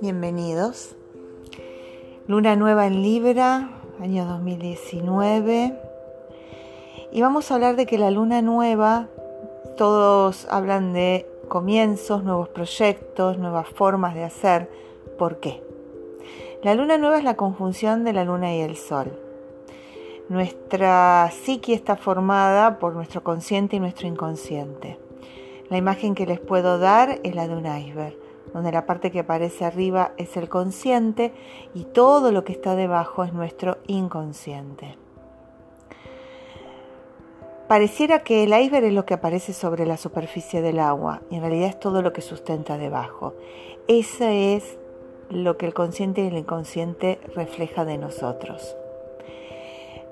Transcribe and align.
bienvenidos. 0.00 0.96
Luna 2.26 2.56
nueva 2.56 2.86
en 2.86 3.02
Libra, 3.02 3.70
año 4.00 4.24
2019. 4.24 5.78
Y 7.12 7.20
vamos 7.20 7.50
a 7.50 7.54
hablar 7.54 7.76
de 7.76 7.84
que 7.84 7.98
la 7.98 8.10
luna 8.10 8.40
nueva, 8.40 9.08
todos 9.76 10.46
hablan 10.50 10.94
de 10.94 11.26
comienzos, 11.48 12.24
nuevos 12.24 12.48
proyectos, 12.48 13.36
nuevas 13.36 13.68
formas 13.68 14.14
de 14.14 14.24
hacer. 14.24 14.70
¿Por 15.18 15.38
qué? 15.38 15.62
La 16.62 16.74
luna 16.74 16.96
nueva 16.96 17.18
es 17.18 17.24
la 17.24 17.36
conjunción 17.36 18.02
de 18.04 18.14
la 18.14 18.24
luna 18.24 18.54
y 18.54 18.60
el 18.60 18.76
sol. 18.76 19.12
Nuestra 20.30 21.30
psique 21.30 21.74
está 21.74 21.96
formada 21.96 22.78
por 22.78 22.94
nuestro 22.94 23.22
consciente 23.22 23.76
y 23.76 23.80
nuestro 23.80 24.06
inconsciente. 24.06 24.98
La 25.68 25.76
imagen 25.76 26.14
que 26.14 26.26
les 26.26 26.40
puedo 26.40 26.78
dar 26.78 27.20
es 27.22 27.34
la 27.34 27.46
de 27.46 27.54
un 27.54 27.66
iceberg 27.66 28.29
donde 28.52 28.72
la 28.72 28.86
parte 28.86 29.10
que 29.10 29.20
aparece 29.20 29.64
arriba 29.64 30.12
es 30.16 30.36
el 30.36 30.48
consciente 30.48 31.32
y 31.74 31.84
todo 31.84 32.32
lo 32.32 32.44
que 32.44 32.52
está 32.52 32.74
debajo 32.74 33.24
es 33.24 33.32
nuestro 33.32 33.78
inconsciente. 33.86 34.96
Pareciera 37.68 38.24
que 38.24 38.42
el 38.42 38.52
iceberg 38.52 38.86
es 38.86 38.92
lo 38.92 39.06
que 39.06 39.14
aparece 39.14 39.52
sobre 39.52 39.86
la 39.86 39.96
superficie 39.96 40.60
del 40.60 40.80
agua 40.80 41.22
y 41.30 41.36
en 41.36 41.42
realidad 41.42 41.68
es 41.68 41.78
todo 41.78 42.02
lo 42.02 42.12
que 42.12 42.20
sustenta 42.20 42.78
debajo. 42.78 43.34
Ese 43.86 44.56
es 44.56 44.76
lo 45.28 45.56
que 45.56 45.66
el 45.66 45.74
consciente 45.74 46.22
y 46.22 46.26
el 46.26 46.36
inconsciente 46.36 47.20
refleja 47.36 47.84
de 47.84 47.96
nosotros. 47.96 48.76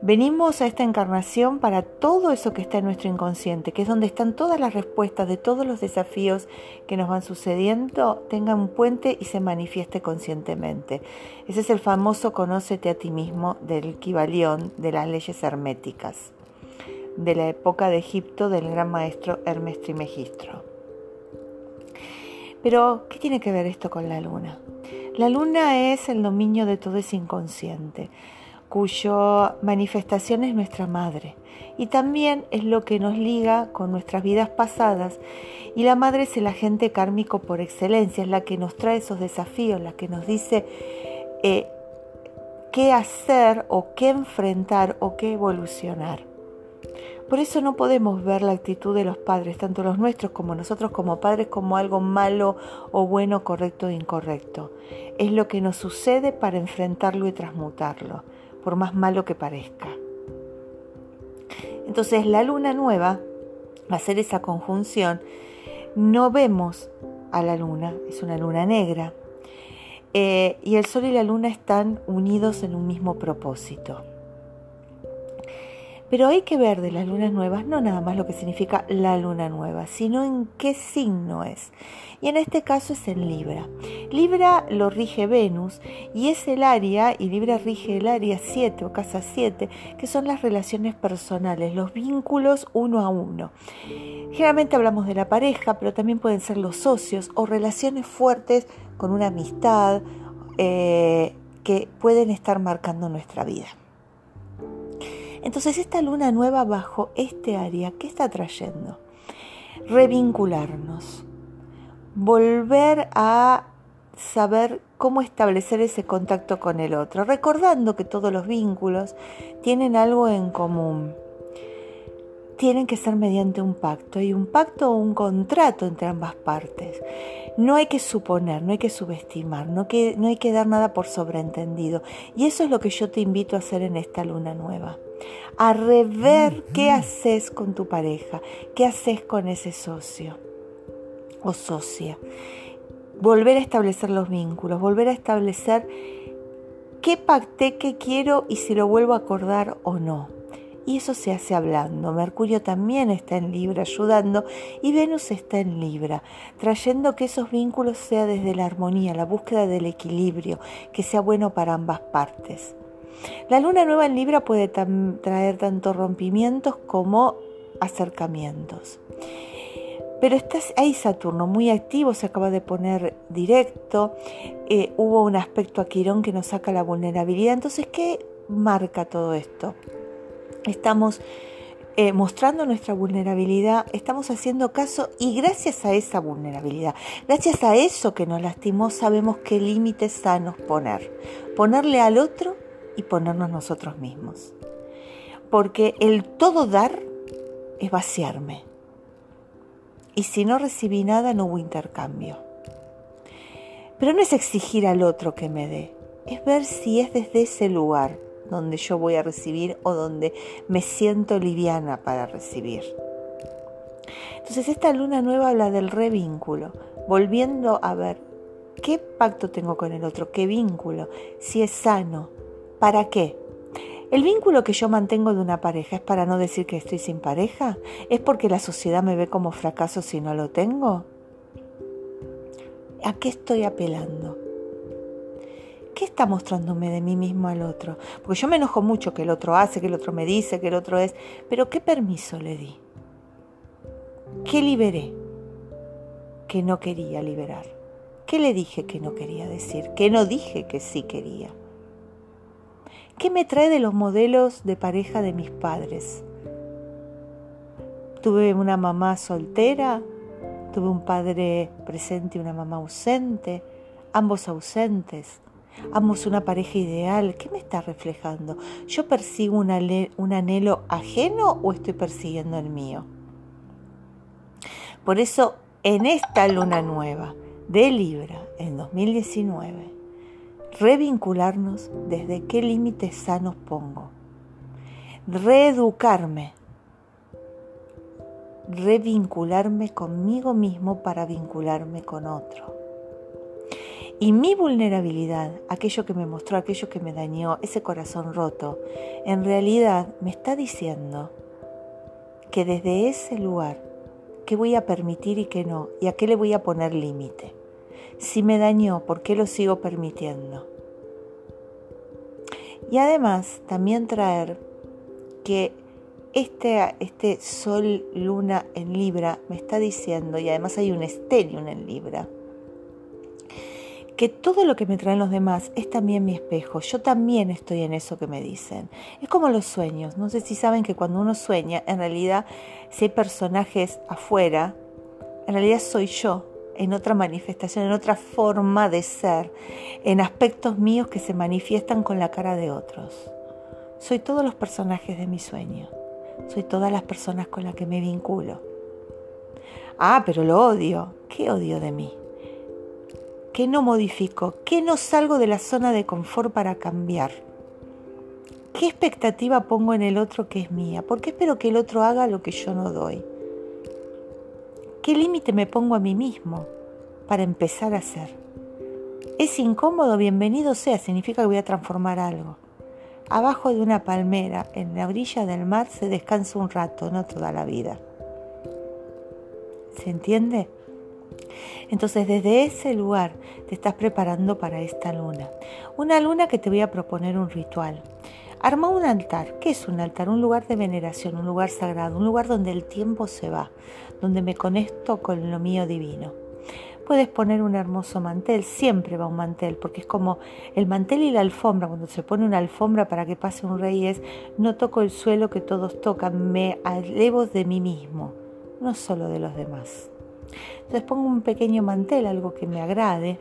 Venimos 0.01 0.61
a 0.61 0.67
esta 0.69 0.85
encarnación 0.85 1.59
para 1.59 1.83
todo 1.83 2.31
eso 2.31 2.53
que 2.53 2.63
está 2.63 2.79
en 2.79 2.85
nuestro 2.85 3.11
inconsciente, 3.11 3.73
que 3.73 3.83
es 3.83 3.89
donde 3.89 4.07
están 4.07 4.37
todas 4.37 4.61
las 4.61 4.73
respuestas 4.73 5.27
de 5.27 5.37
todos 5.37 5.67
los 5.67 5.81
desafíos 5.81 6.47
que 6.87 6.97
nos 6.97 7.09
van 7.09 7.23
sucediendo, 7.23 8.25
tenga 8.31 8.55
un 8.55 8.69
puente 8.69 9.19
y 9.21 9.25
se 9.25 9.41
manifieste 9.41 10.01
conscientemente. 10.01 11.03
Ese 11.49 11.61
es 11.61 11.71
el 11.71 11.81
famoso 11.81 12.33
conócete 12.33 12.91
a 12.91 12.95
ti 12.95 13.11
mismo 13.11 13.57
del 13.63 13.97
Kibalión 13.97 14.71
de 14.77 14.93
las 14.93 15.09
leyes 15.09 15.43
herméticas, 15.43 16.31
de 17.17 17.35
la 17.35 17.49
época 17.49 17.89
de 17.89 17.99
Egipto 17.99 18.51
del 18.51 18.71
gran 18.71 18.93
maestro 18.93 19.41
Hermes 19.47 19.83
Trimegistro. 19.83 20.63
Pero, 22.63 23.07
¿qué 23.11 23.19
tiene 23.19 23.41
que 23.41 23.51
ver 23.51 23.67
esto 23.67 23.91
con 23.91 24.09
la 24.09 24.21
luna? 24.21 24.61
La 25.17 25.29
luna 25.29 25.93
es 25.93 26.09
el 26.09 26.23
dominio 26.23 26.67
de 26.67 26.77
todo 26.77 26.99
ese 26.99 27.17
inconsciente 27.17 28.11
cuyo 28.69 29.55
manifestación 29.63 30.45
es 30.45 30.55
nuestra 30.55 30.87
madre 30.87 31.35
y 31.79 31.87
también 31.87 32.45
es 32.51 32.65
lo 32.65 32.85
que 32.85 32.99
nos 32.99 33.17
liga 33.17 33.69
con 33.73 33.91
nuestras 33.93 34.23
vidas 34.23 34.51
pasadas 34.51 35.19
y 35.75 35.85
la 35.85 35.95
madre 35.95 36.25
es 36.25 36.37
el 36.37 36.47
agente 36.47 36.91
kármico 36.91 37.39
por 37.39 37.61
excelencia, 37.61 38.25
es 38.25 38.29
la 38.29 38.43
que 38.43 38.59
nos 38.59 38.77
trae 38.77 38.99
esos 38.99 39.21
desafíos, 39.21 39.81
la 39.81 39.93
que 39.93 40.09
nos 40.09 40.27
dice 40.27 40.67
eh, 41.43 41.69
qué 42.73 42.93
hacer 42.93 43.65
o 43.69 43.95
qué 43.95 44.09
enfrentar 44.09 44.97
o 44.99 45.17
qué 45.17 45.33
evolucionar. 45.33 46.27
Por 47.31 47.39
eso 47.39 47.61
no 47.61 47.77
podemos 47.77 48.25
ver 48.25 48.41
la 48.43 48.53
actitud 48.53 48.95
de 48.95 49.05
los 49.05 49.19
padres, 49.19 49.59
tanto 49.59 49.83
los 49.83 49.99
nuestros 49.99 50.33
como 50.33 50.55
nosotros 50.55 50.91
como 50.91 51.21
padres, 51.21 51.49
como 51.49 51.77
algo 51.77 52.01
malo 52.01 52.57
o 52.91 53.07
bueno, 53.07 53.45
correcto 53.45 53.87
o 53.87 53.91
incorrecto. 53.91 54.73
Es 55.19 55.31
lo 55.31 55.47
que 55.47 55.61
nos 55.61 55.77
sucede 55.77 56.33
para 56.33 56.59
enfrentarlo 56.59 57.29
y 57.29 57.33
transmutarlo 57.33 58.23
por 58.63 58.77
más 58.77 58.95
malo 58.95 59.25
que 59.25 59.35
parezca. 59.35 59.89
Entonces 61.87 62.27
la 62.27 62.43
luna 62.43 62.75
nueva, 62.75 63.21
a 63.89 63.95
hacer 63.95 64.19
esa 64.19 64.43
conjunción, 64.43 65.21
no 65.97 66.31
vemos 66.31 66.91
a 67.33 67.43
la 67.43 67.57
luna, 67.57 67.95
es 68.09 68.23
una 68.23 68.37
luna 68.37 68.67
negra, 68.67 69.15
eh, 70.15 70.59
y 70.63 70.77
el 70.77 70.87
sol 70.87 71.05
y 71.05 71.13
la 71.13 71.23
luna 71.23 71.49
están 71.49 72.01
unidos 72.07 72.63
en 72.63 72.75
un 72.75 72.87
mismo 72.87 73.19
propósito. 73.19 74.03
Pero 76.11 76.29
hay 76.29 76.43
que 76.43 76.57
ver 76.57 76.81
de 76.81 76.91
las 76.91 77.07
lunas 77.07 77.33
nuevas 77.33 77.67
no 77.67 77.81
nada 77.83 78.01
más 78.01 78.17
lo 78.17 78.27
que 78.27 78.33
significa 78.33 78.85
la 78.89 79.19
luna 79.19 79.49
nueva, 79.51 79.87
sino 79.87 80.25
en 80.25 80.49
qué 80.57 80.73
signo 80.73 81.45
es. 81.45 81.71
Y 82.21 82.29
en 82.29 82.37
este 82.37 82.63
caso 82.63 82.95
es 82.95 83.09
en 83.09 83.29
Libra. 83.29 83.69
Libra 84.11 84.65
lo 84.71 84.91
rige 84.91 85.27
Venus 85.27 85.81
y 86.15 86.31
es 86.31 86.49
el 86.49 86.63
área, 86.63 87.15
y 87.17 87.29
Libra 87.29 87.59
rige 87.59 87.99
el 87.99 88.09
área 88.09 88.39
7 88.39 88.85
o 88.87 88.93
casa 88.93 89.21
7, 89.23 89.69
que 89.99 90.07
son 90.07 90.27
las 90.27 90.43
relaciones 90.43 90.95
personales, 90.95 91.75
los 91.75 91.93
vínculos 91.93 92.67
uno 92.73 93.01
a 93.01 93.09
uno. 93.11 93.51
Generalmente 94.33 94.77
hablamos 94.77 95.07
de 95.07 95.15
la 95.15 95.29
pareja, 95.29 95.79
pero 95.79 95.93
también 95.93 96.19
pueden 96.19 96.41
ser 96.41 96.57
los 96.57 96.77
socios 96.77 97.31
o 97.35 97.47
relaciones 97.47 98.07
fuertes 98.07 98.67
con 98.97 99.13
una 99.13 99.29
amistad 99.29 100.03
eh, 100.57 101.35
que 101.63 101.87
pueden 102.01 102.31
estar 102.31 102.59
marcando 102.59 103.09
nuestra 103.09 103.45
vida. 103.45 103.67
Entonces 105.49 105.79
esta 105.79 106.03
luna 106.03 106.31
nueva 106.31 106.63
bajo 106.65 107.09
este 107.15 107.57
área, 107.57 107.91
¿qué 107.93 108.07
está 108.07 108.29
trayendo? 108.29 108.99
Revincularnos, 109.87 111.25
volver 112.15 113.09
a 113.15 113.65
saber 114.15 114.83
cómo 114.99 115.23
establecer 115.23 115.81
ese 115.81 116.05
contacto 116.05 116.61
con 116.61 116.81
el 116.81 116.93
otro, 116.93 117.25
recordando 117.25 117.97
que 117.97 118.05
todos 118.05 118.31
los 118.31 118.47
vínculos 118.47 119.17
tienen 119.63 119.97
algo 119.97 120.29
en 120.29 120.51
común. 120.51 121.15
Tienen 122.59 122.87
que 122.87 122.97
ser 122.97 123.17
mediante 123.17 123.63
un 123.63 123.75
pacto, 123.75 124.21
y 124.21 124.35
un 124.35 124.47
pacto 124.47 124.91
o 124.91 124.97
un 124.97 125.15
contrato 125.15 125.87
entre 125.87 126.09
ambas 126.09 126.35
partes. 126.35 127.01
No 127.57 127.77
hay 127.77 127.87
que 127.87 127.99
suponer, 127.99 128.63
no 128.63 128.73
hay 128.73 128.79
que 128.79 128.91
subestimar, 128.91 129.69
no, 129.69 129.89
que, 129.89 130.15
no 130.17 130.29
hay 130.29 130.37
que 130.37 130.53
dar 130.53 130.67
nada 130.67 130.93
por 130.93 131.07
sobreentendido. 131.07 132.03
Y 132.37 132.47
eso 132.47 132.65
es 132.65 132.71
lo 132.71 132.81
que 132.81 132.91
yo 132.91 133.11
te 133.11 133.21
invito 133.21 133.57
a 133.57 133.61
hacer 133.61 133.83
en 133.83 133.97
esta 133.97 134.25
luna 134.25 134.55
nueva 134.55 134.99
a 135.59 135.73
rever 135.73 136.65
qué 136.73 136.91
haces 136.91 137.51
con 137.51 137.75
tu 137.75 137.89
pareja, 137.89 138.41
qué 138.75 138.87
haces 138.87 139.21
con 139.23 139.49
ese 139.49 139.73
socio 139.73 140.39
o 141.43 141.53
socia. 141.53 142.17
Volver 143.21 143.57
a 143.57 143.61
establecer 143.61 144.11
los 144.11 144.29
vínculos, 144.29 144.81
volver 144.81 145.09
a 145.09 145.13
establecer 145.13 145.89
qué 147.03 147.17
pacté, 147.17 147.77
qué 147.77 147.97
quiero 147.97 148.47
y 148.49 148.57
si 148.57 148.75
lo 148.75 148.87
vuelvo 148.87 149.15
a 149.15 149.19
acordar 149.19 149.77
o 149.83 149.99
no. 149.99 150.38
Y 150.89 150.97
eso 150.97 151.13
se 151.13 151.33
hace 151.33 151.55
hablando. 151.55 152.13
Mercurio 152.13 152.63
también 152.63 153.11
está 153.11 153.37
en 153.37 153.53
Libra 153.53 153.83
ayudando 153.83 154.47
y 154.81 154.95
Venus 154.95 155.31
está 155.31 155.59
en 155.59 155.81
Libra, 155.81 156.23
trayendo 156.59 157.15
que 157.15 157.27
esos 157.27 157.51
vínculos 157.51 157.99
sea 157.99 158.25
desde 158.25 158.55
la 158.55 158.65
armonía, 158.65 159.13
la 159.13 159.27
búsqueda 159.27 159.67
del 159.67 159.85
equilibrio, 159.85 160.59
que 160.95 161.03
sea 161.03 161.21
bueno 161.21 161.51
para 161.51 161.75
ambas 161.75 162.01
partes. 162.01 162.75
La 163.51 163.61
luna 163.61 163.85
nueva 163.85 164.07
en 164.07 164.15
Libra 164.15 164.47
puede 164.47 164.67
traer 164.67 165.59
tanto 165.59 165.93
rompimientos 165.93 166.77
como 166.87 167.35
acercamientos. 167.81 168.99
Pero 170.23 170.37
está 170.37 170.57
ahí 170.79 170.95
Saturno 170.95 171.47
muy 171.47 171.69
activo, 171.69 172.15
se 172.15 172.25
acaba 172.25 172.49
de 172.49 172.63
poner 172.63 173.15
directo, 173.29 174.15
eh, 174.71 174.95
hubo 174.97 175.23
un 175.23 175.37
aspecto 175.37 175.83
a 175.83 175.85
Quirón 175.85 176.23
que 176.23 176.33
nos 176.33 176.47
saca 176.47 176.73
la 176.73 176.83
vulnerabilidad. 176.83 177.53
Entonces, 177.53 177.87
¿qué 177.89 178.25
marca 178.49 179.05
todo 179.05 179.35
esto? 179.35 179.75
Estamos 180.65 181.21
eh, 182.01 182.13
mostrando 182.13 182.65
nuestra 182.65 182.95
vulnerabilidad, 182.95 183.87
estamos 183.93 184.31
haciendo 184.31 184.73
caso 184.73 185.11
y 185.19 185.35
gracias 185.35 185.85
a 185.85 185.95
esa 185.95 186.21
vulnerabilidad, 186.21 186.95
gracias 187.27 187.65
a 187.65 187.75
eso 187.75 188.15
que 188.15 188.25
nos 188.25 188.41
lastimó, 188.41 188.91
sabemos 188.91 189.39
qué 189.39 189.59
límites 189.59 190.13
sanos 190.13 190.55
poner. 190.57 191.13
Ponerle 191.57 192.01
al 192.01 192.19
otro 192.19 192.57
y 192.97 193.03
ponernos 193.03 193.51
nosotros 193.51 193.99
mismos. 193.99 194.53
Porque 195.51 195.97
el 195.99 196.23
todo 196.23 196.67
dar 196.67 197.01
es 197.81 197.91
vaciarme. 197.91 198.63
Y 200.15 200.23
si 200.23 200.45
no 200.45 200.59
recibí 200.59 201.03
nada, 201.03 201.35
no 201.35 201.47
hubo 201.47 201.59
intercambio. 201.59 202.39
Pero 203.99 204.13
no 204.13 204.21
es 204.21 204.33
exigir 204.33 204.87
al 204.87 205.03
otro 205.03 205.35
que 205.35 205.49
me 205.49 205.67
dé, 205.67 205.95
es 206.27 206.45
ver 206.45 206.65
si 206.65 207.01
es 207.01 207.13
desde 207.13 207.43
ese 207.43 207.69
lugar 207.69 208.28
donde 208.51 208.77
yo 208.77 208.99
voy 208.99 209.17
a 209.17 209.23
recibir 209.23 209.77
o 209.83 209.95
donde 209.95 210.33
me 210.69 210.81
siento 210.81 211.39
liviana 211.39 211.99
para 211.99 212.27
recibir. 212.27 212.83
Entonces 214.37 214.69
esta 214.69 214.93
luna 214.93 215.23
nueva 215.23 215.51
habla 215.51 215.71
del 215.71 215.91
revínculo, 215.91 216.73
volviendo 217.09 217.79
a 217.83 217.95
ver 217.95 218.19
qué 218.83 218.99
pacto 218.99 219.51
tengo 219.51 219.77
con 219.77 219.93
el 219.93 220.05
otro, 220.05 220.31
qué 220.33 220.47
vínculo, 220.47 221.09
si 221.39 221.63
es 221.63 221.71
sano, 221.71 222.31
¿Para 222.79 223.07
qué? 223.07 223.37
¿El 224.11 224.23
vínculo 224.23 224.63
que 224.63 224.73
yo 224.73 224.89
mantengo 224.89 225.35
de 225.35 225.41
una 225.41 225.61
pareja 225.61 225.97
es 225.97 226.03
para 226.03 226.27
no 226.27 226.39
decir 226.39 226.65
que 226.65 226.77
estoy 226.77 226.99
sin 226.99 227.19
pareja? 227.19 227.77
¿Es 228.09 228.21
porque 228.21 228.49
la 228.49 228.61
sociedad 228.61 229.03
me 229.03 229.17
ve 229.17 229.27
como 229.27 229.51
fracaso 229.51 230.01
si 230.01 230.21
no 230.21 230.33
lo 230.35 230.51
tengo? 230.51 231.05
¿A 233.05 233.13
qué 233.15 233.29
estoy 233.29 233.65
apelando? 233.65 234.39
¿Qué 236.19 236.25
está 236.25 236.35
mostrándome 236.35 236.91
de 236.91 237.01
mí 237.01 237.15
mismo 237.15 237.47
al 237.47 237.63
otro? 237.63 237.97
Porque 238.25 238.41
yo 238.41 238.49
me 238.49 238.57
enojo 238.57 238.83
mucho 238.83 239.15
que 239.15 239.23
el 239.23 239.31
otro 239.31 239.55
hace, 239.55 239.81
que 239.81 239.87
el 239.87 239.95
otro 239.95 240.13
me 240.13 240.25
dice, 240.25 240.59
que 240.59 240.67
el 240.67 240.75
otro 240.75 240.99
es, 240.99 241.15
pero 241.49 241.71
¿qué 241.71 241.81
permiso 241.81 242.41
le 242.41 242.57
di? 242.57 242.77
¿Qué 244.45 244.61
liberé? 244.61 245.13
Que 246.49 246.65
no 246.65 246.81
quería 246.81 247.23
liberar. 247.23 247.67
¿Qué 248.27 248.41
le 248.41 248.53
dije 248.53 248.85
que 248.85 248.99
no 248.99 249.15
quería 249.15 249.47
decir? 249.47 249.91
¿Qué 249.95 250.11
no 250.11 250.27
dije 250.27 250.67
que 250.67 250.81
sí 250.81 251.05
quería? 251.05 251.51
¿Qué 253.17 253.31
me 253.31 253.45
trae 253.45 253.69
de 253.69 253.79
los 253.79 253.95
modelos 253.95 254.65
de 254.65 254.75
pareja 254.75 255.23
de 255.23 255.33
mis 255.33 255.53
padres? 255.53 256.25
Tuve 258.23 258.55
una 258.55 258.77
mamá 258.77 259.17
soltera, 259.17 260.03
tuve 260.75 260.89
un 260.89 261.05
padre 261.05 261.71
presente 261.87 262.39
y 262.39 262.41
una 262.41 262.55
mamá 262.55 262.79
ausente, 262.79 263.63
ambos 264.13 264.49
ausentes, 264.49 265.41
ambos 265.93 266.27
una 266.27 266.45
pareja 266.45 266.79
ideal. 266.79 267.37
¿Qué 267.37 267.49
me 267.51 267.59
está 267.59 267.81
reflejando? 267.81 268.57
¿Yo 268.87 269.07
persigo 269.07 269.59
un, 269.59 269.71
un 270.17 270.33
anhelo 270.33 270.83
ajeno 270.89 271.59
o 271.63 271.73
estoy 271.73 271.95
persiguiendo 271.95 272.59
el 272.59 272.71
mío? 272.71 273.05
Por 275.05 275.19
eso, 275.19 275.55
en 275.83 276.07
esta 276.07 276.49
luna 276.49 276.83
nueva, 276.83 277.35
de 277.69 277.91
Libra 277.91 278.43
en 278.59 278.77
2019, 278.77 279.91
revincularnos 280.81 281.91
desde 282.09 282.45
qué 282.45 282.63
límites 282.63 283.15
sanos 283.15 283.55
pongo, 283.55 284.11
reeducarme, 285.27 286.55
revincularme 288.69 289.91
conmigo 289.91 290.55
mismo 290.55 291.03
para 291.03 291.27
vincularme 291.27 292.03
con 292.03 292.27
otro. 292.27 292.78
Y 294.21 294.33
mi 294.33 294.57
vulnerabilidad, 294.57 295.53
aquello 295.69 296.05
que 296.05 296.13
me 296.13 296.27
mostró, 296.27 296.57
aquello 296.57 296.89
que 296.89 296.99
me 296.99 297.13
dañó, 297.13 297.59
ese 297.63 297.83
corazón 297.83 298.35
roto, 298.35 298.79
en 299.25 299.45
realidad 299.45 300.09
me 300.21 300.31
está 300.31 300.57
diciendo 300.57 301.31
que 302.51 302.65
desde 302.65 303.09
ese 303.09 303.39
lugar, 303.39 303.81
¿qué 304.45 304.57
voy 304.57 304.75
a 304.75 304.87
permitir 304.87 305.39
y 305.39 305.45
qué 305.45 305.65
no? 305.65 305.89
¿Y 306.01 306.09
a 306.09 306.15
qué 306.15 306.27
le 306.27 306.35
voy 306.35 306.53
a 306.53 306.65
poner 306.65 306.95
límite? 306.95 307.55
Si 308.19 308.43
me 308.43 308.59
dañó, 308.59 309.05
¿por 309.07 309.23
qué 309.23 309.37
lo 309.37 309.47
sigo 309.47 309.77
permitiendo? 309.77 310.67
Y 312.91 312.99
además 312.99 313.61
también 313.69 314.09
traer 314.09 314.59
que 315.45 315.71
este, 316.33 316.97
este 316.99 317.41
sol 317.41 318.05
luna 318.15 318.67
en 318.75 318.95
Libra 318.95 319.39
me 319.49 319.55
está 319.55 319.79
diciendo, 319.79 320.41
y 320.41 320.49
además 320.49 320.77
hay 320.77 320.91
un 320.91 321.05
estelium 321.05 321.69
en 321.69 321.87
Libra, 321.87 322.29
que 324.19 324.29
todo 324.29 324.65
lo 324.65 324.75
que 324.75 324.85
me 324.85 324.99
traen 324.99 325.21
los 325.21 325.31
demás 325.31 325.71
es 325.77 325.89
también 325.89 326.25
mi 326.25 326.35
espejo. 326.35 326.81
Yo 326.81 327.01
también 327.01 327.53
estoy 327.53 327.83
en 327.83 327.95
eso 327.95 328.19
que 328.19 328.27
me 328.27 328.43
dicen. 328.43 328.91
Es 329.23 329.29
como 329.29 329.49
los 329.49 329.65
sueños. 329.65 330.19
No 330.19 330.29
sé 330.29 330.41
si 330.41 330.57
saben 330.57 330.83
que 330.83 330.97
cuando 330.97 331.21
uno 331.21 331.37
sueña, 331.37 331.85
en 331.87 331.99
realidad, 331.99 332.45
si 332.91 333.05
hay 333.05 333.09
personajes 333.11 334.01
afuera, 334.09 334.75
en 335.47 335.55
realidad 335.55 335.79
soy 335.79 336.07
yo 336.07 336.47
en 336.75 336.95
otra 336.95 337.15
manifestación, 337.15 337.85
en 337.85 337.93
otra 337.93 338.17
forma 338.17 338.89
de 338.89 339.05
ser, 339.05 339.53
en 340.03 340.21
aspectos 340.21 340.79
míos 340.79 341.07
que 341.07 341.21
se 341.21 341.33
manifiestan 341.33 342.03
con 342.03 342.19
la 342.19 342.33
cara 342.33 342.57
de 342.57 342.73
otros. 342.73 343.31
Soy 344.01 344.19
todos 344.19 344.45
los 344.45 344.57
personajes 344.57 345.17
de 345.17 345.29
mi 345.29 345.39
sueño, 345.39 345.89
soy 346.49 346.65
todas 346.65 346.91
las 346.91 347.03
personas 347.03 347.47
con 347.47 347.63
las 347.63 347.77
que 347.77 347.87
me 347.87 348.01
vinculo. 348.01 348.61
Ah, 349.97 350.25
pero 350.27 350.43
lo 350.43 350.67
odio. 350.67 351.15
¿Qué 351.29 351.53
odio 351.53 351.79
de 351.79 351.93
mí? 351.93 352.13
¿Qué 353.59 353.67
no 353.67 353.83
modifico? 353.83 354.55
¿Qué 354.65 354.83
no 354.83 354.97
salgo 354.97 355.41
de 355.41 355.49
la 355.49 355.59
zona 355.59 355.91
de 355.91 356.07
confort 356.07 356.53
para 356.53 356.77
cambiar? 356.77 357.33
¿Qué 358.73 358.87
expectativa 358.87 359.63
pongo 359.63 359.95
en 359.95 360.03
el 360.03 360.17
otro 360.17 360.49
que 360.49 360.61
es 360.61 360.71
mía? 360.71 361.03
¿Por 361.03 361.21
qué 361.21 361.31
espero 361.31 361.59
que 361.59 361.71
el 361.71 361.77
otro 361.77 362.05
haga 362.05 362.29
lo 362.29 362.41
que 362.41 362.53
yo 362.53 362.73
no 362.73 362.93
doy? 362.93 363.21
¿Qué 365.03 365.13
límite 365.13 365.53
me 365.53 365.67
pongo 365.67 365.97
a 365.97 365.99
mí 365.99 366.15
mismo 366.15 366.67
para 367.27 367.43
empezar 367.43 367.95
a 367.95 367.99
hacer? 367.99 368.29
Es 369.41 369.59
incómodo, 369.59 370.17
bienvenido 370.17 370.77
sea, 370.77 370.97
significa 370.99 371.43
que 371.43 371.49
voy 371.49 371.57
a 371.57 371.65
transformar 371.65 372.21
algo. 372.21 372.59
Abajo 373.29 373.75
de 373.75 373.81
una 373.81 374.05
palmera, 374.05 374.67
en 374.73 374.95
la 374.95 375.09
orilla 375.09 375.47
del 375.47 375.67
mar, 375.67 375.89
se 375.89 376.09
descansa 376.09 376.61
un 376.61 376.71
rato, 376.71 377.11
no 377.11 377.27
toda 377.27 377.51
la 377.51 377.65
vida. 377.65 377.99
¿Se 379.97 380.11
entiende? 380.11 380.69
Entonces 381.91 382.27
desde 382.27 382.65
ese 382.65 382.95
lugar 382.95 383.33
te 383.69 383.75
estás 383.75 383.95
preparando 383.95 384.59
para 384.59 384.81
esta 384.81 385.13
luna. 385.13 385.49
Una 385.97 386.21
luna 386.21 386.49
que 386.49 386.59
te 386.59 386.71
voy 386.71 386.81
a 386.81 386.91
proponer 386.91 387.39
un 387.39 387.51
ritual. 387.51 388.03
Arma 388.61 388.89
un 388.89 389.05
altar. 389.05 389.59
¿Qué 389.61 389.71
es 389.71 389.87
un 389.87 390.01
altar? 390.01 390.29
Un 390.29 390.41
lugar 390.41 390.67
de 390.67 390.75
veneración, 390.75 391.37
un 391.37 391.47
lugar 391.47 391.71
sagrado, 391.71 392.19
un 392.19 392.25
lugar 392.25 392.49
donde 392.49 392.73
el 392.73 392.85
tiempo 392.85 393.29
se 393.29 393.51
va, 393.51 393.71
donde 394.21 394.43
me 394.43 394.55
conecto 394.55 395.23
con 395.23 395.51
lo 395.51 395.59
mío 395.61 395.87
divino. 395.87 396.33
Puedes 397.07 397.29
poner 397.29 397.63
un 397.63 397.75
hermoso 397.75 398.21
mantel, 398.21 398.65
siempre 398.65 399.17
va 399.17 399.27
un 399.27 399.37
mantel, 399.37 399.77
porque 399.77 400.03
es 400.03 400.07
como 400.07 400.39
el 400.75 400.87
mantel 400.87 401.23
y 401.23 401.31
la 401.31 401.41
alfombra. 401.41 401.89
Cuando 401.89 402.07
se 402.07 402.23
pone 402.23 402.45
una 402.45 402.59
alfombra 402.59 403.09
para 403.09 403.25
que 403.25 403.35
pase 403.35 403.65
un 403.65 403.79
rey 403.79 404.07
es, 404.07 404.21
no 404.59 404.75
toco 404.75 405.01
el 405.01 405.11
suelo 405.11 405.49
que 405.49 405.63
todos 405.63 406.03
tocan, 406.03 406.53
me 406.53 406.79
elevo 406.85 407.47
de 407.47 407.65
mí 407.65 407.81
mismo, 407.81 408.33
no 408.81 408.93
solo 408.93 409.29
de 409.29 409.39
los 409.39 409.57
demás. 409.57 410.11
Entonces 410.79 411.03
pongo 411.03 411.27
un 411.27 411.43
pequeño 411.43 411.83
mantel, 411.83 412.27
algo 412.27 412.55
que 412.55 412.67
me 412.67 412.81
agrade. 412.81 413.39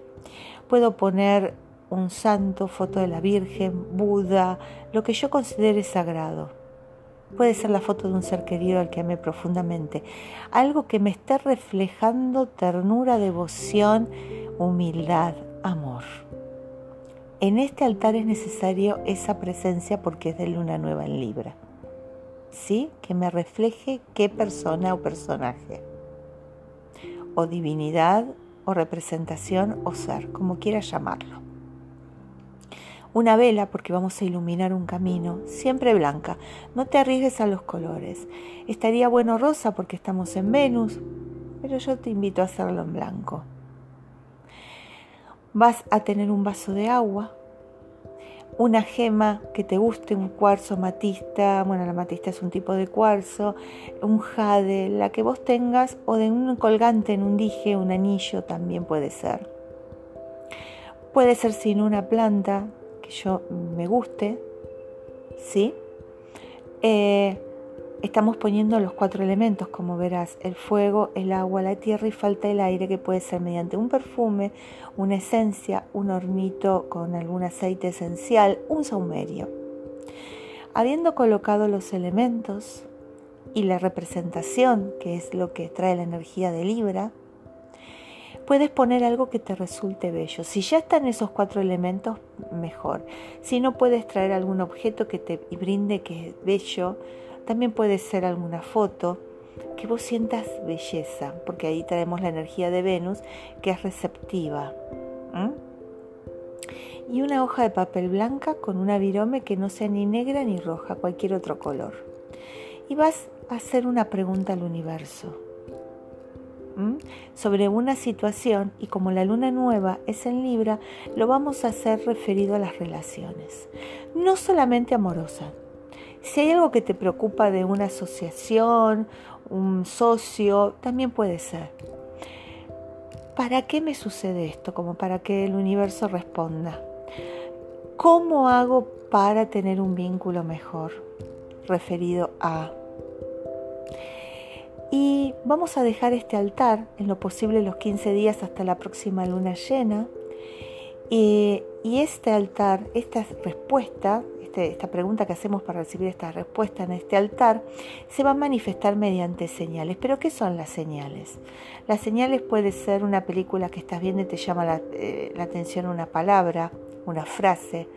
Puedo 0.67 0.97
poner 0.97 1.53
un 1.89 2.09
santo, 2.09 2.67
foto 2.67 2.99
de 2.99 3.07
la 3.07 3.21
Virgen, 3.21 3.97
Buda, 3.97 4.59
lo 4.93 5.03
que 5.03 5.13
yo 5.13 5.29
considere 5.29 5.83
sagrado. 5.83 6.49
Puede 7.35 7.53
ser 7.53 7.69
la 7.69 7.81
foto 7.81 8.07
de 8.07 8.13
un 8.13 8.23
ser 8.23 8.45
querido 8.45 8.79
al 8.79 8.89
que 8.89 9.01
amé 9.01 9.17
profundamente. 9.17 10.03
Algo 10.51 10.87
que 10.87 10.99
me 10.99 11.09
esté 11.09 11.37
reflejando 11.37 12.47
ternura, 12.47 13.17
devoción, 13.17 14.09
humildad, 14.57 15.33
amor. 15.61 16.03
En 17.39 17.59
este 17.59 17.83
altar 17.83 18.15
es 18.15 18.25
necesario 18.25 18.99
esa 19.05 19.39
presencia 19.39 20.01
porque 20.01 20.29
es 20.29 20.37
de 20.37 20.47
luna 20.47 20.77
nueva 20.77 21.05
en 21.05 21.19
Libra. 21.19 21.55
¿Sí? 22.49 22.89
Que 23.01 23.13
me 23.13 23.29
refleje 23.29 23.99
qué 24.13 24.29
persona 24.29 24.93
o 24.93 25.01
personaje. 25.01 25.86
O 27.37 27.45
divinidad 27.45 28.25
o 28.65 28.73
representación 28.73 29.79
o 29.83 29.93
ser, 29.93 30.31
como 30.31 30.57
quiera 30.57 30.79
llamarlo 30.79 31.37
una 33.17 33.35
vela 33.35 33.65
porque 33.71 33.93
vamos 33.93 34.21
a 34.21 34.25
iluminar 34.25 34.73
un 34.73 34.85
camino, 34.85 35.39
siempre 35.47 35.93
blanca. 35.95 36.37
No 36.75 36.85
te 36.85 36.99
arriesgues 36.99 37.41
a 37.41 37.47
los 37.47 37.63
colores. 37.63 38.27
Estaría 38.67 39.07
bueno 39.07 39.37
rosa 39.37 39.73
porque 39.73 39.95
estamos 39.95 40.35
en 40.35 40.51
Venus, 40.51 40.99
pero 41.61 41.77
yo 41.79 41.97
te 41.97 42.11
invito 42.11 42.41
a 42.41 42.45
hacerlo 42.45 42.83
en 42.83 42.93
blanco. 42.93 43.43
Vas 45.53 45.83
a 45.89 46.01
tener 46.01 46.29
un 46.29 46.43
vaso 46.43 46.73
de 46.73 46.89
agua, 46.89 47.31
una 48.57 48.81
gema 48.81 49.41
que 49.53 49.63
te 49.63 49.77
guste, 49.77 50.15
un 50.15 50.29
cuarzo 50.29 50.77
matista, 50.77 51.63
bueno, 51.63 51.85
la 51.85 51.93
matista 51.93 52.29
es 52.29 52.41
un 52.41 52.49
tipo 52.49 52.73
de 52.73 52.87
cuarzo, 52.87 53.55
un 54.01 54.19
jade, 54.19 54.89
la 54.89 55.11
que 55.11 55.21
vos 55.21 55.43
tengas, 55.43 55.97
o 56.05 56.15
de 56.15 56.31
un 56.31 56.55
colgante 56.55 57.13
en 57.13 57.23
un 57.23 57.37
dije, 57.37 57.77
un 57.77 57.91
anillo 57.91 58.43
también 58.43 58.85
puede 58.85 59.11
ser. 59.11 59.47
Puede 61.13 61.35
ser 61.35 61.53
sin 61.53 61.81
una 61.81 62.09
planta, 62.09 62.67
yo 63.23 63.41
me 63.75 63.87
guste, 63.87 64.39
¿sí? 65.37 65.73
Eh, 66.81 67.37
estamos 68.01 68.37
poniendo 68.37 68.79
los 68.79 68.93
cuatro 68.93 69.23
elementos, 69.23 69.67
como 69.67 69.97
verás, 69.97 70.37
el 70.41 70.55
fuego, 70.55 71.09
el 71.15 71.31
agua, 71.31 71.61
la 71.61 71.75
tierra 71.75 72.07
y 72.07 72.11
falta 72.11 72.47
el 72.47 72.59
aire, 72.59 72.87
que 72.87 72.97
puede 72.97 73.19
ser 73.19 73.41
mediante 73.41 73.77
un 73.77 73.89
perfume, 73.89 74.51
una 74.95 75.15
esencia, 75.15 75.85
un 75.93 76.11
hornito 76.11 76.87
con 76.89 77.15
algún 77.15 77.43
aceite 77.43 77.89
esencial, 77.89 78.59
un 78.69 78.83
saumerio. 78.83 79.49
Habiendo 80.73 81.15
colocado 81.15 81.67
los 81.67 81.93
elementos 81.93 82.83
y 83.53 83.63
la 83.63 83.79
representación, 83.79 84.93
que 84.99 85.15
es 85.15 85.33
lo 85.33 85.53
que 85.53 85.69
trae 85.69 85.95
la 85.95 86.03
energía 86.03 86.51
de 86.51 86.65
Libra, 86.65 87.11
puedes 88.45 88.69
poner 88.69 89.03
algo 89.03 89.29
que 89.29 89.39
te 89.39 89.55
resulte 89.55 90.11
bello. 90.11 90.43
Si 90.43 90.61
ya 90.61 90.77
están 90.77 91.07
esos 91.07 91.31
cuatro 91.31 91.61
elementos, 91.61 92.19
mejor. 92.51 93.05
Si 93.41 93.59
no 93.59 93.77
puedes 93.77 94.07
traer 94.07 94.31
algún 94.31 94.61
objeto 94.61 95.07
que 95.07 95.19
te 95.19 95.37
brinde 95.51 96.01
que 96.01 96.29
es 96.29 96.35
bello, 96.45 96.97
también 97.47 97.71
puede 97.71 97.97
ser 97.97 98.25
alguna 98.25 98.61
foto 98.61 99.17
que 99.75 99.87
vos 99.87 100.03
sientas 100.03 100.45
belleza, 100.65 101.33
porque 101.45 101.65
ahí 101.65 101.83
traemos 101.83 102.21
la 102.21 102.29
energía 102.29 102.69
de 102.69 102.83
Venus 102.83 103.19
que 103.63 103.71
es 103.71 103.81
receptiva. 103.81 104.73
Y 107.09 107.21
una 107.21 107.43
hoja 107.43 107.63
de 107.63 107.69
papel 107.69 108.09
blanca 108.09 108.55
con 108.55 108.77
una 108.77 108.97
virome 108.99 109.41
que 109.41 109.55
no 109.55 109.69
sea 109.69 109.87
ni 109.87 110.05
negra 110.05 110.43
ni 110.43 110.59
roja, 110.59 110.95
cualquier 110.95 111.33
otro 111.33 111.57
color. 111.57 111.93
Y 112.89 112.95
vas 112.95 113.29
a 113.49 113.55
hacer 113.55 113.87
una 113.87 114.09
pregunta 114.09 114.53
al 114.53 114.61
universo 114.61 115.47
sobre 117.33 117.69
una 117.69 117.95
situación 117.95 118.71
y 118.79 118.87
como 118.87 119.09
la 119.09 119.25
luna 119.25 119.49
nueva 119.49 119.99
es 120.05 120.25
en 120.25 120.43
Libra, 120.43 120.79
lo 121.15 121.25
vamos 121.25 121.65
a 121.65 121.69
hacer 121.69 122.05
referido 122.05 122.55
a 122.55 122.59
las 122.59 122.77
relaciones, 122.77 123.67
no 124.13 124.35
solamente 124.35 124.93
amorosa. 124.93 125.51
Si 126.33 126.41
hay 126.41 126.51
algo 126.51 126.71
que 126.71 126.81
te 126.81 126.93
preocupa 126.93 127.51
de 127.51 127.65
una 127.65 127.85
asociación, 127.85 129.07
un 129.49 129.85
socio, 129.85 130.75
también 130.81 131.11
puede 131.11 131.39
ser. 131.39 131.69
¿para 133.37 133.61
qué 133.61 133.81
me 133.81 133.93
sucede 133.93 134.45
esto? 134.45 134.73
Como 134.73 134.95
para 134.95 135.19
que 135.19 135.45
el 135.45 135.53
universo 135.53 136.07
responda. 136.07 136.81
¿Cómo 137.95 138.49
hago 138.49 138.87
para 139.11 139.49
tener 139.51 139.79
un 139.79 139.93
vínculo 139.93 140.43
mejor 140.43 140.91
referido 141.67 142.31
a... 142.39 142.71
Y 144.89 145.35
vamos 145.45 145.77
a 145.77 145.83
dejar 145.83 146.13
este 146.13 146.35
altar 146.35 146.87
en 146.97 147.07
lo 147.07 147.19
posible 147.19 147.61
los 147.61 147.75
15 147.75 148.11
días 148.13 148.41
hasta 148.41 148.63
la 148.63 148.77
próxima 148.79 149.25
luna 149.27 149.53
llena. 149.53 150.07
Y, 151.09 151.61
este 151.95 152.31
altar, 152.31 152.81
esta 152.93 153.25
respuesta, 153.43 154.21
este, 154.41 154.67
esta 154.67 154.87
pregunta 154.87 155.25
que 155.25 155.33
hacemos 155.33 155.63
para 155.63 155.79
recibir 155.79 156.09
esta 156.09 156.31
respuesta 156.31 156.83
en 156.83 156.91
este 156.91 157.15
altar, 157.15 157.63
se 158.09 158.23
va 158.23 158.31
a 158.31 158.33
manifestar 158.33 158.95
mediante 158.95 159.47
señales. 159.47 159.95
¿Pero 159.95 160.19
qué 160.19 160.29
son 160.29 160.57
las 160.57 160.69
señales? 160.69 161.39
Las 161.87 162.01
señales 162.01 162.41
puede 162.41 162.71
ser 162.71 163.03
una 163.03 163.25
película 163.25 163.69
que 163.69 163.79
estás 163.79 164.01
viendo 164.01 164.21
y 164.21 164.25
te 164.25 164.37
llama 164.37 164.65
la, 164.65 164.81
eh, 164.93 165.33
atención 165.39 165.85
una 165.85 166.07
palabra, 166.07 166.71
una 167.05 167.25
frase, 167.25 167.87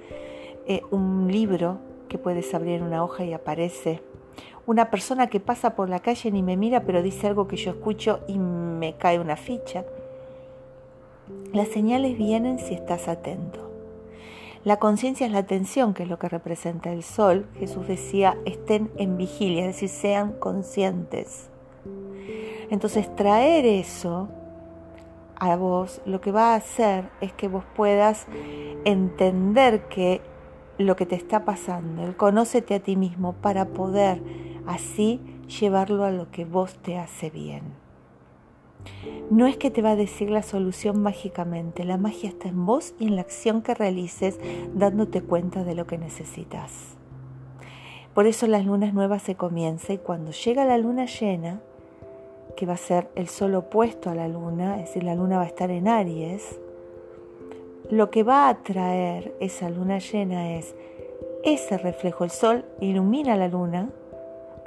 eh, 0.66 0.82
un 0.90 1.28
libro 1.32 1.78
que 2.08 2.18
puedes 2.18 2.54
abrir 2.54 2.82
una 2.82 3.02
hoja 3.02 3.24
y 3.24 3.32
aparece, 3.32 4.02
una 4.66 4.90
persona 4.90 5.28
que 5.28 5.40
pasa 5.40 5.74
por 5.74 5.88
la 5.88 5.98
calle 5.98 6.30
ni 6.30 6.42
me 6.42 6.56
mira 6.56 6.84
pero 6.84 7.02
dice 7.02 7.26
algo 7.26 7.48
que 7.48 7.56
yo 7.56 7.72
escucho 7.72 8.20
y 8.28 8.38
me 8.38 8.94
cae 8.96 9.18
una 9.18 9.36
ficha. 9.36 9.84
Las 11.52 11.68
señales 11.68 12.16
vienen 12.16 12.58
si 12.58 12.74
estás 12.74 13.08
atento. 13.08 13.59
La 14.62 14.78
conciencia 14.78 15.26
es 15.26 15.32
la 15.32 15.38
atención, 15.38 15.94
que 15.94 16.02
es 16.02 16.08
lo 16.08 16.18
que 16.18 16.28
representa 16.28 16.92
el 16.92 17.02
sol. 17.02 17.46
Jesús 17.58 17.88
decía, 17.88 18.36
estén 18.44 18.90
en 18.98 19.16
vigilia, 19.16 19.62
es 19.62 19.76
decir, 19.76 19.88
sean 19.88 20.32
conscientes. 20.32 21.48
Entonces 22.68 23.14
traer 23.16 23.64
eso 23.64 24.28
a 25.36 25.56
vos 25.56 26.02
lo 26.04 26.20
que 26.20 26.30
va 26.30 26.52
a 26.52 26.56
hacer 26.56 27.08
es 27.22 27.32
que 27.32 27.48
vos 27.48 27.64
puedas 27.74 28.26
entender 28.84 29.88
que 29.88 30.20
lo 30.76 30.94
que 30.94 31.06
te 31.06 31.16
está 31.16 31.46
pasando, 31.46 32.04
el 32.04 32.16
conócete 32.16 32.74
a 32.74 32.80
ti 32.80 32.96
mismo 32.96 33.32
para 33.32 33.68
poder 33.68 34.22
así 34.66 35.20
llevarlo 35.58 36.04
a 36.04 36.10
lo 36.10 36.30
que 36.30 36.44
vos 36.44 36.74
te 36.82 36.98
hace 36.98 37.30
bien. 37.30 37.79
No 39.30 39.46
es 39.46 39.56
que 39.56 39.70
te 39.70 39.82
va 39.82 39.92
a 39.92 39.96
decir 39.96 40.30
la 40.30 40.42
solución 40.42 41.02
mágicamente, 41.02 41.84
la 41.84 41.96
magia 41.96 42.28
está 42.28 42.48
en 42.48 42.66
vos 42.66 42.94
y 42.98 43.06
en 43.06 43.16
la 43.16 43.22
acción 43.22 43.62
que 43.62 43.74
realices 43.74 44.38
dándote 44.74 45.22
cuenta 45.22 45.62
de 45.62 45.74
lo 45.74 45.86
que 45.86 45.98
necesitas. 45.98 46.96
Por 48.14 48.26
eso 48.26 48.46
las 48.48 48.66
lunas 48.66 48.92
nuevas 48.92 49.22
se 49.22 49.36
comienza 49.36 49.92
y 49.92 49.98
cuando 49.98 50.32
llega 50.32 50.64
la 50.64 50.78
luna 50.78 51.06
llena, 51.06 51.60
que 52.56 52.66
va 52.66 52.74
a 52.74 52.76
ser 52.76 53.08
el 53.14 53.28
sol 53.28 53.54
opuesto 53.54 54.10
a 54.10 54.14
la 54.14 54.26
luna, 54.26 54.80
es 54.80 54.86
decir, 54.86 55.04
la 55.04 55.14
luna 55.14 55.36
va 55.36 55.44
a 55.44 55.46
estar 55.46 55.70
en 55.70 55.86
Aries, 55.86 56.60
lo 57.88 58.10
que 58.10 58.22
va 58.22 58.48
a 58.48 58.62
traer 58.62 59.34
esa 59.40 59.70
luna 59.70 59.98
llena 59.98 60.56
es 60.56 60.74
ese 61.44 61.78
reflejo. 61.78 62.24
El 62.24 62.30
sol 62.30 62.64
ilumina 62.80 63.36
la 63.36 63.48
luna, 63.48 63.90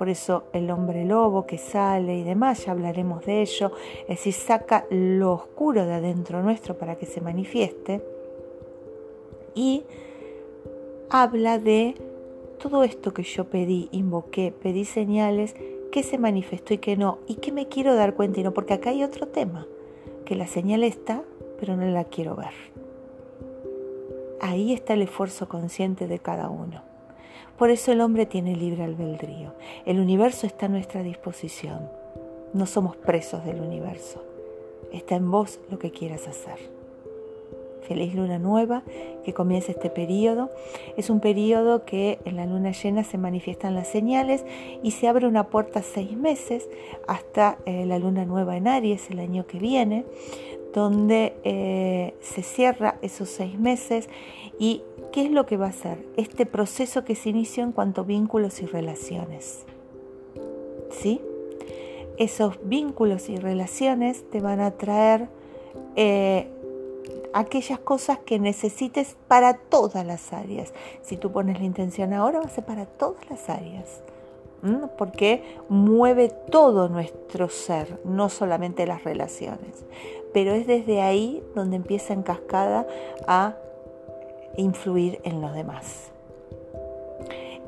por 0.03 0.09
eso 0.09 0.43
el 0.51 0.69
hombre 0.69 1.05
lobo 1.05 1.45
que 1.45 1.57
sale 1.57 2.17
y 2.17 2.23
demás, 2.23 2.65
ya 2.65 2.73
hablaremos 2.73 3.25
de 3.25 3.41
ello, 3.41 3.71
es 4.01 4.17
decir, 4.17 4.33
saca 4.33 4.85
lo 4.89 5.31
oscuro 5.31 5.85
de 5.85 5.93
adentro 5.93 6.43
nuestro 6.43 6.77
para 6.77 6.97
que 6.97 7.05
se 7.05 7.21
manifieste. 7.21 8.03
Y 9.55 9.85
habla 11.09 11.57
de 11.57 11.95
todo 12.61 12.83
esto 12.83 13.13
que 13.13 13.23
yo 13.23 13.45
pedí, 13.45 13.87
invoqué, 13.93 14.51
pedí 14.51 14.83
señales, 14.83 15.55
que 15.89 16.03
se 16.03 16.17
manifestó 16.17 16.73
y 16.73 16.79
que 16.79 16.97
no, 16.97 17.19
y 17.25 17.35
que 17.35 17.53
me 17.53 17.69
quiero 17.69 17.95
dar 17.95 18.13
cuenta 18.13 18.41
y 18.41 18.43
no, 18.43 18.53
porque 18.53 18.73
acá 18.73 18.89
hay 18.89 19.05
otro 19.05 19.29
tema, 19.29 19.67
que 20.25 20.35
la 20.35 20.47
señal 20.47 20.83
está, 20.83 21.23
pero 21.61 21.77
no 21.77 21.85
la 21.85 22.03
quiero 22.03 22.35
ver. 22.35 22.51
Ahí 24.41 24.73
está 24.73 24.95
el 24.95 25.03
esfuerzo 25.03 25.47
consciente 25.47 26.07
de 26.07 26.19
cada 26.19 26.49
uno. 26.49 26.92
Por 27.57 27.69
eso 27.69 27.91
el 27.91 28.01
hombre 28.01 28.25
tiene 28.25 28.55
libre 28.55 28.83
albedrío. 28.83 29.53
El 29.85 29.99
universo 29.99 30.47
está 30.47 30.65
a 30.65 30.69
nuestra 30.69 31.03
disposición. 31.03 31.89
No 32.53 32.65
somos 32.65 32.95
presos 32.95 33.45
del 33.45 33.61
universo. 33.61 34.23
Está 34.91 35.15
en 35.15 35.29
vos 35.29 35.59
lo 35.69 35.79
que 35.79 35.91
quieras 35.91 36.27
hacer. 36.27 36.57
Feliz 37.87 38.15
luna 38.15 38.39
nueva 38.39 38.83
que 39.25 39.33
comienza 39.33 39.71
este 39.71 39.89
periodo. 39.89 40.49
Es 40.97 41.09
un 41.09 41.19
periodo 41.19 41.83
que 41.85 42.19
en 42.25 42.37
la 42.37 42.45
luna 42.45 42.71
llena 42.71 43.03
se 43.03 43.17
manifiestan 43.17 43.75
las 43.75 43.87
señales 43.87 44.45
y 44.81 44.91
se 44.91 45.07
abre 45.07 45.27
una 45.27 45.47
puerta 45.47 45.81
seis 45.81 46.15
meses 46.15 46.67
hasta 47.07 47.57
eh, 47.65 47.85
la 47.85 47.99
luna 47.99 48.25
nueva 48.25 48.55
en 48.55 48.67
Aries 48.67 49.09
el 49.09 49.19
año 49.19 49.45
que 49.47 49.59
viene, 49.59 50.05
donde 50.73 51.35
eh, 51.43 52.15
se 52.21 52.41
cierra 52.41 52.97
esos 53.01 53.29
seis 53.29 53.57
meses 53.57 54.09
y 54.59 54.81
qué 55.11 55.25
es 55.25 55.31
lo 55.31 55.45
que 55.45 55.57
va 55.57 55.67
a 55.67 55.69
hacer 55.69 56.05
este 56.17 56.45
proceso 56.45 57.05
que 57.05 57.15
se 57.15 57.29
inició 57.29 57.63
en 57.63 57.71
cuanto 57.71 58.01
a 58.01 58.03
vínculos 58.03 58.61
y 58.61 58.65
relaciones. 58.65 59.65
¿Sí? 60.89 61.21
Esos 62.17 62.59
vínculos 62.63 63.29
y 63.29 63.37
relaciones 63.37 64.29
te 64.29 64.39
van 64.39 64.59
a 64.59 64.71
traer 64.71 65.29
eh, 65.95 66.47
aquellas 67.33 67.79
cosas 67.79 68.19
que 68.19 68.39
necesites 68.39 69.15
para 69.27 69.55
todas 69.55 70.05
las 70.05 70.33
áreas. 70.33 70.73
Si 71.01 71.17
tú 71.17 71.31
pones 71.31 71.59
la 71.59 71.65
intención 71.65 72.13
ahora, 72.13 72.39
va 72.39 72.45
a 72.45 72.49
ser 72.49 72.65
para 72.65 72.85
todas 72.85 73.27
las 73.29 73.49
áreas 73.49 74.03
porque 74.97 75.57
mueve 75.69 76.29
todo 76.29 76.89
nuestro 76.89 77.49
ser, 77.49 77.99
no 78.05 78.29
solamente 78.29 78.87
las 78.87 79.03
relaciones. 79.03 79.85
Pero 80.33 80.51
es 80.51 80.65
desde 80.67 81.01
ahí 81.01 81.43
donde 81.53 81.75
empieza 81.75 82.13
en 82.13 82.23
cascada 82.23 82.87
a 83.27 83.55
influir 84.57 85.19
en 85.23 85.41
los 85.41 85.53
demás. 85.53 86.11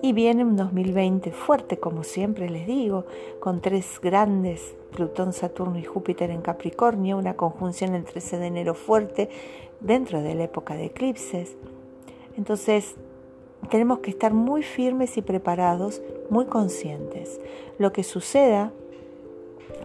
Y 0.02 0.14
viene 0.14 0.44
un 0.44 0.56
2020 0.56 1.32
fuerte, 1.32 1.80
como 1.80 2.04
siempre 2.04 2.50
les 2.50 2.68
digo, 2.68 3.06
con 3.40 3.62
tres 3.62 4.00
grandes, 4.02 4.76
Plutón, 4.92 5.34
Saturno 5.34 5.80
y 5.80 5.84
Júpiter 5.84 6.30
en 6.30 6.42
Capricornio, 6.42 7.18
una 7.18 7.36
conjunción 7.36 7.96
el 7.96 8.06
13 8.06 8.38
de 8.38 8.48
enero 8.48 8.74
fuerte 8.76 9.30
dentro 9.80 10.22
de 10.22 10.36
la 10.36 10.44
época 10.44 10.76
de 10.76 10.86
eclipses. 10.86 11.58
Entonces, 12.38 12.96
tenemos 13.68 14.00
que 14.00 14.10
estar 14.10 14.34
muy 14.34 14.64
firmes 14.64 15.18
y 15.18 15.22
preparados, 15.22 16.02
muy 16.30 16.46
conscientes. 16.46 17.40
Lo 17.78 17.94
que 17.94 18.04
suceda 18.04 18.72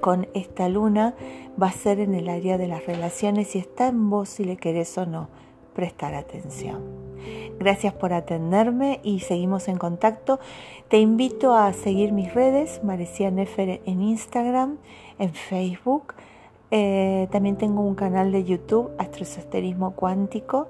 con 0.00 0.28
esta 0.34 0.68
luna 0.68 1.14
va 1.60 1.68
a 1.68 1.72
ser 1.72 2.00
en 2.00 2.14
el 2.14 2.28
área 2.28 2.58
de 2.58 2.66
las 2.66 2.86
relaciones 2.86 3.54
y 3.54 3.58
está 3.58 3.88
en 3.88 4.10
vos 4.10 4.28
si 4.28 4.44
le 4.44 4.56
querés 4.56 4.96
o 4.98 5.06
no 5.06 5.28
prestar 5.74 6.14
atención. 6.14 7.10
Gracias 7.58 7.92
por 7.92 8.12
atenderme 8.12 9.00
y 9.02 9.20
seguimos 9.20 9.68
en 9.68 9.76
contacto. 9.76 10.40
Te 10.88 10.98
invito 10.98 11.54
a 11.54 11.72
seguir 11.72 12.12
mis 12.12 12.32
redes, 12.32 12.82
Marecía 12.82 13.30
Nefer 13.30 13.82
en 13.84 14.02
Instagram, 14.02 14.78
en 15.18 15.34
Facebook. 15.34 16.14
Eh, 16.70 17.28
también 17.30 17.56
tengo 17.56 17.82
un 17.82 17.94
canal 17.94 18.32
de 18.32 18.44
YouTube, 18.44 18.90
Astroesoterismo 18.98 19.94
Cuántico. 19.94 20.68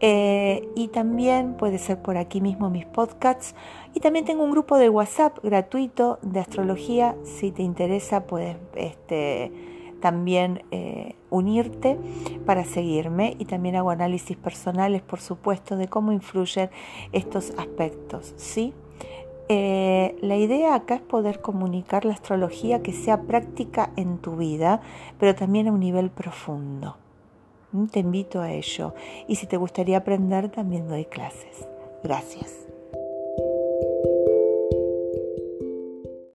Eh, 0.00 0.68
y 0.74 0.88
también 0.88 1.54
puede 1.54 1.78
ser 1.78 2.00
por 2.02 2.16
aquí 2.16 2.40
mismo 2.40 2.70
mis 2.70 2.86
podcasts. 2.86 3.54
Y 3.94 4.00
también 4.00 4.24
tengo 4.24 4.44
un 4.44 4.50
grupo 4.50 4.76
de 4.76 4.88
WhatsApp 4.88 5.38
gratuito 5.42 6.18
de 6.22 6.40
astrología. 6.40 7.16
Si 7.24 7.50
te 7.50 7.62
interesa, 7.62 8.26
puedes 8.26 8.56
este, 8.74 9.52
también 10.00 10.62
eh, 10.70 11.14
unirte 11.30 11.98
para 12.44 12.64
seguirme. 12.64 13.36
Y 13.38 13.46
también 13.46 13.76
hago 13.76 13.90
análisis 13.90 14.36
personales, 14.36 15.02
por 15.02 15.20
supuesto, 15.20 15.76
de 15.76 15.88
cómo 15.88 16.12
influyen 16.12 16.70
estos 17.12 17.52
aspectos. 17.56 18.34
¿sí? 18.36 18.74
Eh, 19.48 20.16
la 20.22 20.36
idea 20.36 20.74
acá 20.74 20.96
es 20.96 21.00
poder 21.02 21.40
comunicar 21.40 22.04
la 22.04 22.14
astrología 22.14 22.82
que 22.82 22.92
sea 22.92 23.22
práctica 23.22 23.90
en 23.96 24.18
tu 24.18 24.36
vida, 24.36 24.80
pero 25.18 25.34
también 25.34 25.68
a 25.68 25.72
un 25.72 25.80
nivel 25.80 26.10
profundo. 26.10 26.96
Te 27.90 28.00
invito 28.00 28.40
a 28.40 28.50
ello. 28.52 28.94
Y 29.28 29.36
si 29.36 29.46
te 29.46 29.56
gustaría 29.56 29.98
aprender, 29.98 30.50
también 30.50 30.88
doy 30.88 31.04
clases. 31.04 31.68
Gracias. 32.02 32.66